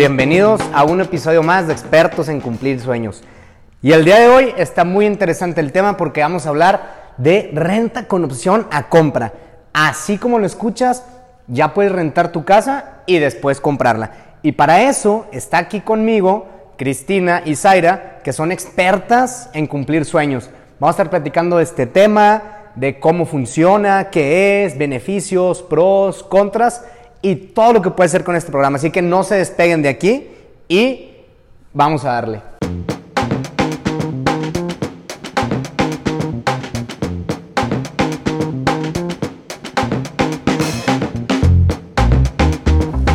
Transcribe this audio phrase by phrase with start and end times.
[0.00, 3.22] Bienvenidos a un episodio más de Expertos en Cumplir Sueños.
[3.82, 7.50] Y el día de hoy está muy interesante el tema porque vamos a hablar de
[7.52, 9.34] renta con opción a compra.
[9.74, 11.04] Así como lo escuchas,
[11.48, 14.12] ya puedes rentar tu casa y después comprarla.
[14.40, 16.48] Y para eso está aquí conmigo
[16.78, 20.48] Cristina y Zaira, que son expertas en cumplir sueños.
[20.78, 26.86] Vamos a estar platicando de este tema, de cómo funciona, qué es, beneficios, pros, contras
[27.22, 28.76] y todo lo que puede ser con este programa.
[28.76, 30.26] Así que no se despeguen de aquí
[30.68, 31.10] y
[31.72, 32.42] vamos a darle.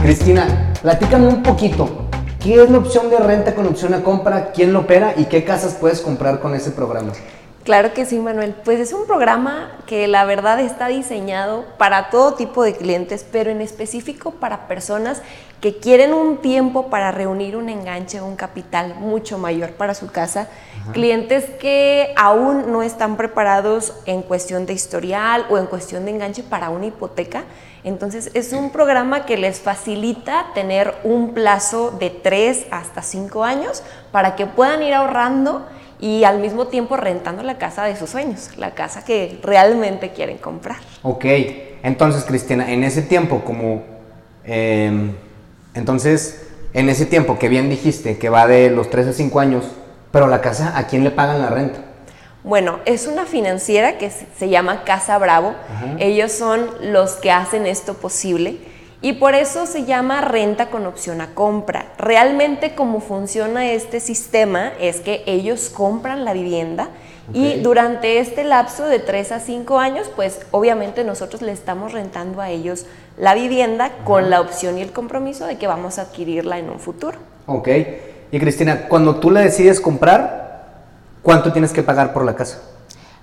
[0.03, 1.89] Cristina, platícame un poquito.
[2.39, 4.51] ¿Qué es la opción de renta con opción a compra?
[4.51, 7.11] ¿Quién lo opera y qué casas puedes comprar con ese programa?
[7.65, 8.53] Claro que sí, Manuel.
[8.63, 13.49] Pues es un programa que la verdad está diseñado para todo tipo de clientes, pero
[13.49, 15.23] en específico para personas
[15.61, 20.11] que quieren un tiempo para reunir un enganche o un capital mucho mayor para su
[20.11, 20.47] casa.
[20.93, 26.43] Clientes que aún no están preparados en cuestión de historial o en cuestión de enganche
[26.43, 27.45] para una hipoteca.
[27.83, 33.81] Entonces es un programa que les facilita tener un plazo de 3 hasta 5 años
[34.11, 35.65] para que puedan ir ahorrando
[35.99, 40.37] y al mismo tiempo rentando la casa de sus sueños, la casa que realmente quieren
[40.37, 40.77] comprar.
[41.03, 41.25] Ok,
[41.83, 43.83] entonces Cristina, en ese tiempo como...
[44.43, 45.13] Em,
[45.73, 49.65] entonces, en ese tiempo que bien dijiste, que va de los 3 a 5 años,
[50.11, 51.79] pero la casa, ¿a quién le pagan la renta?
[52.43, 55.55] Bueno, es una financiera que se llama Casa Bravo.
[55.99, 58.59] Ellos son los que hacen esto posible
[59.05, 61.93] y por eso se llama renta con opción a compra.
[61.99, 66.87] Realmente cómo funciona este sistema es que ellos compran la vivienda
[67.31, 72.41] y durante este lapso de 3 a 5 años, pues obviamente nosotros le estamos rentando
[72.41, 76.57] a ellos la vivienda con la opción y el compromiso de que vamos a adquirirla
[76.57, 77.19] en un futuro.
[77.45, 77.69] Ok.
[78.31, 80.81] Y Cristina, cuando tú la decides comprar,
[81.21, 82.59] ¿cuánto tienes que pagar por la casa?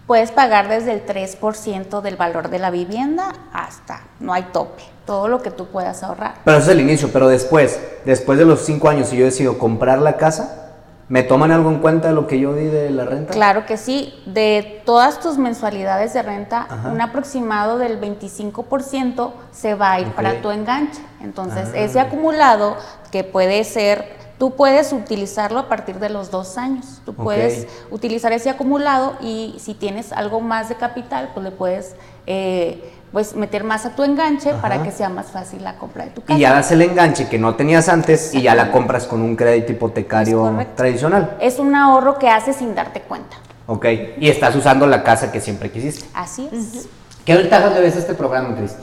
[0.06, 5.28] Puedes pagar desde el 3% del valor de la vivienda hasta, no hay tope, todo
[5.28, 6.34] lo que tú puedas ahorrar.
[6.44, 9.58] Pero eso es el inicio, pero después, después de los cinco años, si yo decido
[9.58, 10.74] comprar la casa,
[11.08, 13.32] ¿me toman algo en cuenta de lo que yo di de la renta?
[13.32, 19.92] Claro que sí, de todas tus mensualidades de renta, un aproximado del 25% se va
[19.92, 21.00] a ir para tu enganche.
[21.22, 21.78] Entonces, ah.
[21.78, 22.76] ese acumulado
[23.12, 27.00] que puede ser Tú puedes utilizarlo a partir de los dos años.
[27.04, 31.94] Tú puedes utilizar ese acumulado y si tienes algo más de capital, pues le puedes
[32.26, 36.10] eh, pues meter más a tu enganche para que sea más fácil la compra de
[36.10, 36.36] tu casa.
[36.36, 39.36] Y ya das el enganche que no tenías antes y ya la compras con un
[39.36, 41.36] crédito hipotecario tradicional.
[41.40, 43.36] Es un ahorro que haces sin darte cuenta.
[43.68, 43.86] Ok,
[44.18, 46.04] y estás usando la casa que siempre quisiste.
[46.14, 46.88] Así es.
[47.24, 48.82] ¿Qué ventajas le ves a este programa, Cristi?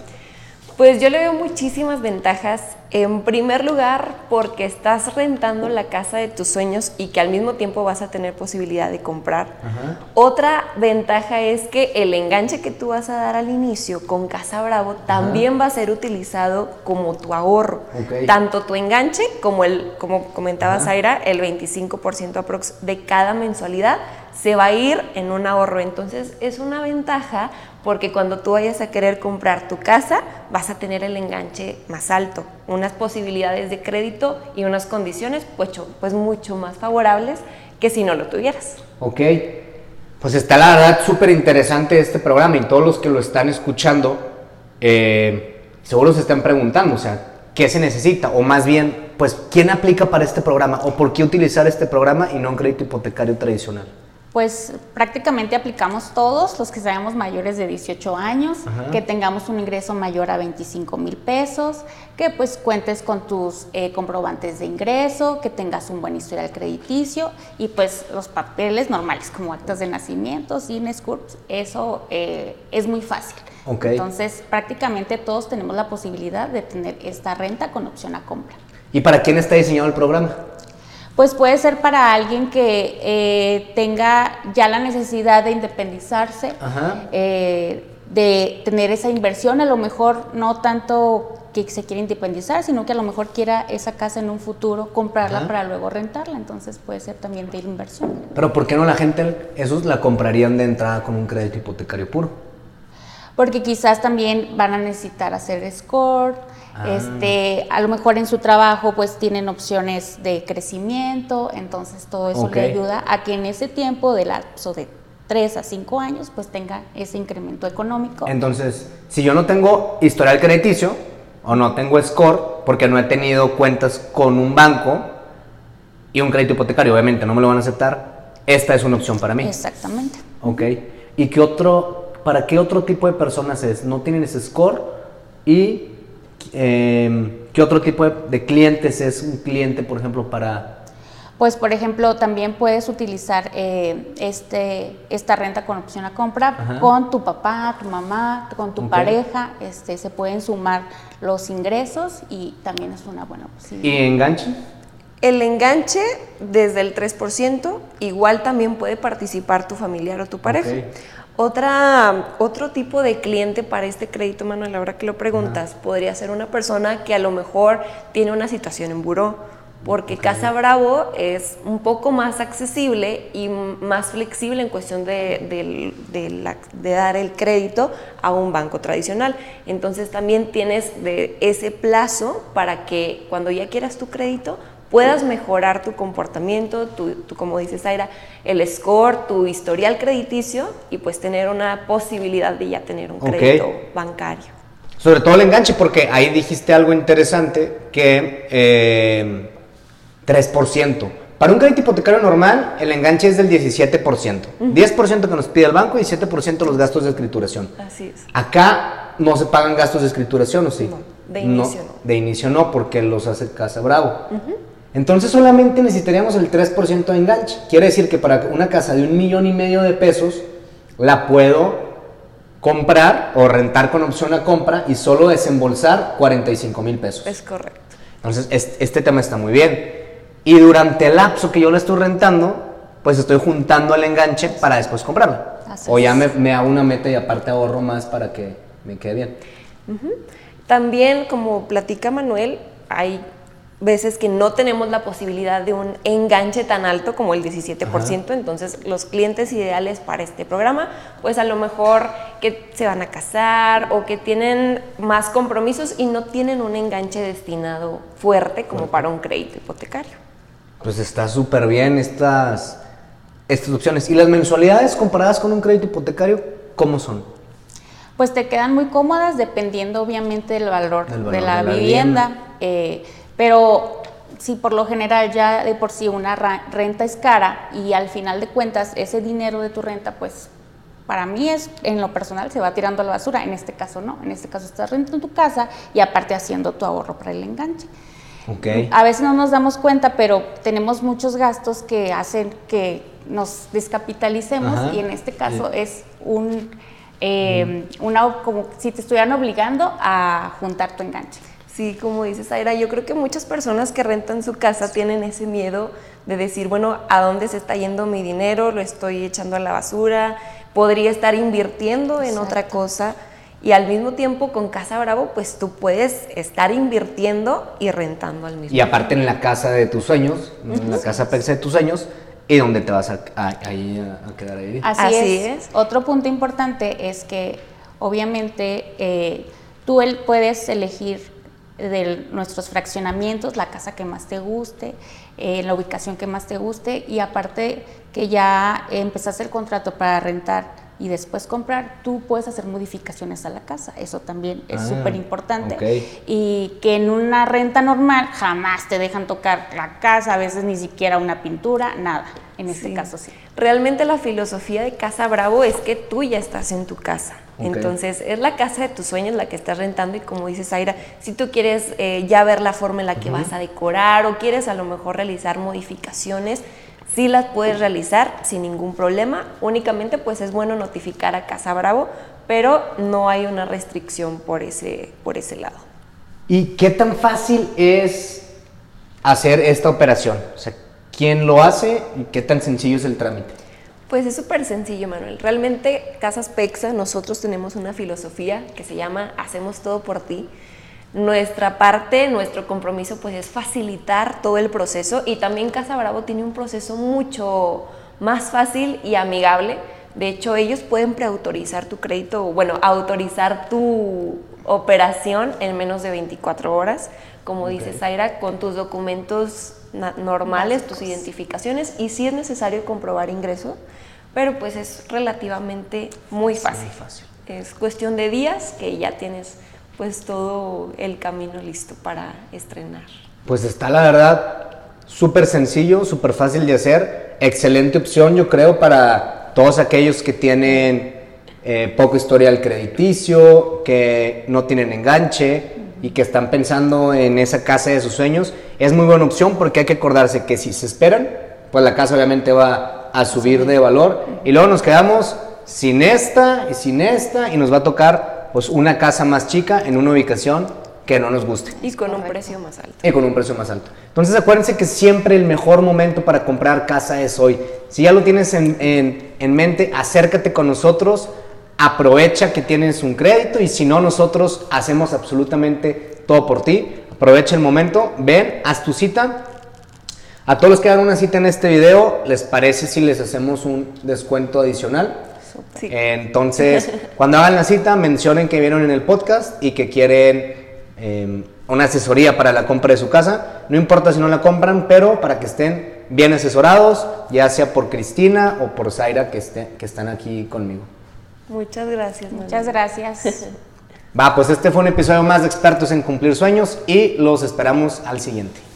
[0.79, 2.61] Pues yo le veo muchísimas ventajas.
[2.91, 7.55] En primer lugar, porque estás rentando la casa de tus sueños y que al mismo
[7.55, 9.47] tiempo vas a tener posibilidad de comprar.
[10.13, 14.63] Otra ventaja es que el enganche que tú vas a dar al inicio con Casa
[14.63, 17.81] Bravo también va a ser utilizado como tu ahorro.
[18.25, 23.97] Tanto tu enganche como el, como comentaba Zaira, el 25% aprox de cada mensualidad
[24.33, 25.79] se va a ir en un ahorro.
[25.79, 27.51] Entonces es una ventaja
[27.83, 32.11] porque cuando tú vayas a querer comprar tu casa vas a tener el enganche más
[32.11, 35.69] alto, unas posibilidades de crédito y unas condiciones pues,
[35.99, 37.39] pues mucho más favorables
[37.79, 38.75] que si no lo tuvieras.
[38.99, 39.21] Ok,
[40.19, 44.17] pues está la verdad súper interesante este programa y todos los que lo están escuchando
[44.81, 48.29] eh, seguro se están preguntando, o sea, ¿qué se necesita?
[48.29, 50.81] O más bien, pues, ¿quién aplica para este programa?
[50.83, 53.87] ¿O por qué utilizar este programa y no un crédito hipotecario tradicional?
[54.33, 58.59] Pues prácticamente aplicamos todos los que seamos mayores de 18 años,
[58.91, 61.83] que tengamos un ingreso mayor a 25 mil pesos,
[62.15, 67.31] que pues cuentes con tus eh, comprobantes de ingreso, que tengas un buen historial crediticio
[67.57, 73.01] y pues los papeles normales como actas de nacimiento, cines, CURPS, eso eh, es muy
[73.01, 73.35] fácil.
[73.65, 78.55] Entonces prácticamente todos tenemos la posibilidad de tener esta renta con opción a compra.
[78.91, 80.35] ¿Y para quién está diseñado el programa?
[81.19, 86.53] Pues puede ser para alguien que eh, tenga ya la necesidad de independizarse,
[87.11, 92.85] eh, de tener esa inversión, a lo mejor no tanto que se quiera independizar, sino
[92.85, 96.79] que a lo mejor quiera esa casa en un futuro, comprarla para luego rentarla, entonces
[96.85, 98.13] puede ser también de inversión.
[98.33, 102.09] Pero ¿por qué no la gente, esos la comprarían de entrada con un crédito hipotecario
[102.09, 102.29] puro?
[103.35, 106.35] Porque quizás también van a necesitar hacer score,
[106.79, 106.95] Ah.
[106.95, 112.49] Este, a lo mejor en su trabajo pues tienen opciones de crecimiento, entonces todo eso
[112.49, 114.87] le ayuda a que en ese tiempo de lapso de
[115.27, 118.27] 3 a 5 años pues tenga ese incremento económico.
[118.29, 120.95] Entonces, si yo no tengo historial crediticio
[121.43, 125.01] o no tengo score, porque no he tenido cuentas con un banco
[126.13, 129.19] y un crédito hipotecario, obviamente no me lo van a aceptar, esta es una opción
[129.19, 129.43] para mí.
[129.43, 130.19] Exactamente.
[130.41, 130.61] Ok.
[131.17, 133.83] ¿Y qué otro, para qué otro tipo de personas es?
[133.83, 134.81] ¿No tienen ese score?
[135.45, 135.98] ¿Y
[136.53, 140.79] em, qué otro tipo de, de clientes es un cliente, por ejemplo, para
[141.39, 147.09] pues por ejemplo también puedes utilizar eh, este, esta renta con opción a compra con
[147.09, 150.83] tu papá, tu mamá, con tu pareja, este, se pueden sumar
[151.21, 153.93] los ingresos y también es una buena posibilidad.
[153.93, 154.47] ¿Y enganche?
[155.21, 156.01] El enganche
[156.41, 160.69] desde el 3%, igual también puede participar tu familiar o tu pareja.
[161.41, 166.31] Otra, otro tipo de cliente para este crédito, Manuel, ahora que lo preguntas, podría ser
[166.31, 167.79] una persona que a lo mejor
[168.11, 169.37] tiene una situación en buró
[169.85, 175.93] porque Casa Bravo es un poco más accesible y más flexible en cuestión de,
[176.73, 177.89] dar el crédito
[178.21, 179.33] a un banco tradicional.
[179.65, 184.59] Entonces también tienes de ese plazo para que cuando ya quieras tu crédito
[184.89, 188.09] puedas mejorar tu comportamiento, tu, como dices Aira,
[188.43, 193.71] el score, tu historial crediticio y pues tener una posibilidad de ya tener un crédito
[193.93, 194.59] bancario.
[194.97, 198.47] Sobre todo el enganche, porque ahí dijiste algo interesante que...
[198.49, 199.49] Eh,
[200.29, 201.09] 3%.
[201.39, 204.41] Para un crédito hipotecario normal, el enganche es del 17%.
[204.59, 207.69] 10% que nos pide el banco y 7% los gastos de escrituración.
[207.79, 208.25] Así es.
[208.33, 210.87] Acá no se pagan gastos de escrituración, ¿o sí?
[210.87, 210.99] No,
[211.33, 211.95] de inicio no.
[212.03, 214.27] De inicio no, porque los hace Casa Bravo.
[214.93, 217.57] Entonces solamente necesitaríamos el 3% de enganche.
[217.69, 220.41] Quiere decir que para una casa de un millón y medio de pesos,
[220.97, 221.89] la puedo
[222.59, 227.25] comprar o rentar con opción a compra y solo desembolsar 45 mil pesos.
[227.27, 227.79] Es correcto.
[228.17, 228.47] Entonces,
[228.79, 229.93] este tema está muy bien.
[230.43, 232.69] Y durante el lapso que yo lo estoy rentando,
[233.03, 235.59] pues estoy juntando el enganche para después comprarla.
[235.87, 239.37] o ya me, hago una meta y aparte ahorro más para que me quede bien.
[240.67, 242.59] También, como platica Manuel,
[242.89, 243.21] hay
[243.81, 248.85] veces que no tenemos la posibilidad de un enganche tan alto como el 17%, entonces
[248.85, 250.89] los clientes ideales para este programa,
[251.21, 252.09] pues a lo mejor
[252.41, 257.21] que se van a casar o que tienen más compromisos y no tienen un enganche
[257.21, 260.11] destinado fuerte como para un crédito hipotecario.
[260.83, 262.81] Pues está súper bien estas,
[263.47, 264.09] estas opciones.
[264.09, 266.43] ¿Y las mensualidades comparadas con un crédito hipotecario,
[266.75, 267.23] cómo son?
[268.17, 272.55] Pues te quedan muy cómodas dependiendo obviamente del valor, de, la vivienda.
[272.59, 273.05] Eh,
[273.39, 274.01] pero
[274.37, 278.41] si por lo general ya de por sí una renta es cara y al final
[278.41, 280.49] de cuentas ese dinero de tu renta pues
[281.07, 283.43] para mí es, en lo personal, se va tirando a la basura.
[283.43, 284.19] En este caso no.
[284.21, 287.87] En este caso estás rentando tu casa y aparte haciendo tu ahorro para el enganche.
[288.91, 294.93] A veces no nos damos cuenta, pero tenemos muchos gastos que hacen que nos descapitalicemos
[294.93, 296.69] y en este caso es un,
[297.21, 301.39] eh, una, como si te estuvieran obligando a juntar tu enganche.
[301.79, 305.47] Sí, como dices, Aira, yo creo que muchas personas que rentan su casa tienen ese
[305.47, 305.91] miedo
[306.25, 308.71] de decir, bueno, ¿a dónde se está yendo mi dinero?
[308.71, 310.35] ¿Lo estoy echando a la basura?
[310.73, 313.15] ¿Podría estar invirtiendo en otra cosa?
[313.63, 318.57] Y al mismo tiempo con Casa Bravo, pues tú puedes estar invirtiendo y rentando al
[318.57, 318.75] mismo tiempo.
[318.75, 322.09] Y aparte en la casa de tus sueños, en la casa de tus sueños,
[322.49, 324.81] y donde te vas a, a, quedar ahí.
[324.83, 325.69] Así, es.
[325.71, 327.57] Otro punto importante es que
[327.99, 329.45] obviamente eh,
[329.85, 331.38] tú puedes elegir
[331.79, 334.95] de nuestros fraccionamientos, la casa que más te guste,
[335.37, 340.19] eh, la ubicación que más te guste y aparte que ya empezaste el contrato para
[340.19, 343.93] rentar y después comprar, tú puedes hacer modificaciones a la casa.
[343.97, 345.77] Eso también es ah, súper importante.
[346.27, 350.75] Y que en una renta normal jamás te dejan tocar la casa, a veces ni
[350.75, 352.25] siquiera una pintura, nada.
[352.57, 353.31] En este caso sí.
[353.55, 357.35] Realmente la filosofía de Casa Bravo es que tú ya estás en tu casa.
[357.57, 360.95] Entonces es la casa de tus sueños la que estás rentando y como dices Aira,
[361.19, 364.37] si tú quieres eh, ya ver la forma en la que vas a decorar o
[364.37, 366.61] quieres a lo mejor realizar modificaciones,
[367.13, 372.09] sí las puedes realizar sin ningún problema, únicamente pues es bueno notificar a Casa Bravo,
[372.47, 375.77] pero no hay una restricción por ese, por ese lado.
[376.47, 378.43] ¿Y qué tan fácil es
[379.21, 380.37] hacer esta operación?
[380.55, 380.73] O sea,
[381.15, 383.53] ¿quién lo hace y qué tan sencillo es el trámite?
[384.09, 385.37] Pues es súper sencillo, Manuel.
[385.37, 390.49] Realmente Casas Pexa, nosotros tenemos una filosofía que se llama Hacemos todo por ti
[391.13, 396.43] nuestra parte, nuestro compromiso pues es facilitar todo el proceso y también Casa Bravo tiene
[396.43, 397.87] un proceso mucho
[398.19, 399.77] más fácil y amigable.
[400.15, 406.75] De hecho, ellos pueden preautorizar tu crédito, bueno, autorizar tu operación en menos de 24
[406.75, 407.09] horas,
[407.43, 409.75] como dice Zaira, con tus documentos
[410.17, 413.77] normales, tus identificaciones y si es necesario comprobar ingreso,
[414.35, 416.85] pero pues es relativamente muy fácil.
[416.85, 417.25] muy fácil.
[417.47, 419.57] Es cuestión de días que ya tienes
[419.99, 423.03] pues todo el camino listo para estrenar.
[423.45, 424.69] Pues está la verdad
[425.05, 431.15] súper sencillo, súper fácil de hacer, excelente opción yo creo para todos aquellos que tienen
[431.65, 437.89] eh, poco historial crediticio, que no tienen enganche y que están pensando en esa casa
[437.89, 438.53] de sus sueños.
[438.79, 441.27] Es muy buena opción porque hay que acordarse que si se esperan,
[441.73, 446.69] pues la casa obviamente va a subir de valor y luego nos quedamos sin esta
[446.71, 450.11] y sin esta y nos va a tocar pues una casa más chica en una
[450.11, 450.67] ubicación
[451.05, 451.71] que no nos guste.
[451.81, 452.93] Y con un precio más alto.
[453.01, 453.89] Y con un precio más alto.
[454.09, 457.59] Entonces acuérdense que siempre el mejor momento para comprar casa es hoy.
[457.89, 461.29] Si ya lo tienes en, en, en mente, acércate con nosotros,
[461.79, 465.93] aprovecha que tienes un crédito y si no, nosotros hacemos absolutamente
[466.27, 466.93] todo por ti.
[467.11, 469.45] Aprovecha el momento, ven, haz tu cita.
[470.45, 473.65] A todos los que hagan una cita en este video, ¿les parece si les hacemos
[473.65, 475.28] un descuento adicional?
[475.79, 475.89] Sí.
[475.91, 480.53] Entonces, cuando hagan la cita, mencionen que vieron en el podcast y que quieren
[480.97, 483.63] eh, una asesoría para la compra de su casa.
[483.69, 487.89] No importa si no la compran, pero para que estén bien asesorados, ya sea por
[487.89, 490.81] Cristina o por Zaira que, esté, que están aquí conmigo.
[491.47, 492.31] Muchas gracias.
[492.31, 493.47] Muchas gracias.
[494.19, 498.01] Va, pues este fue un episodio más de Expertos en Cumplir Sueños y los esperamos
[498.05, 498.68] al siguiente.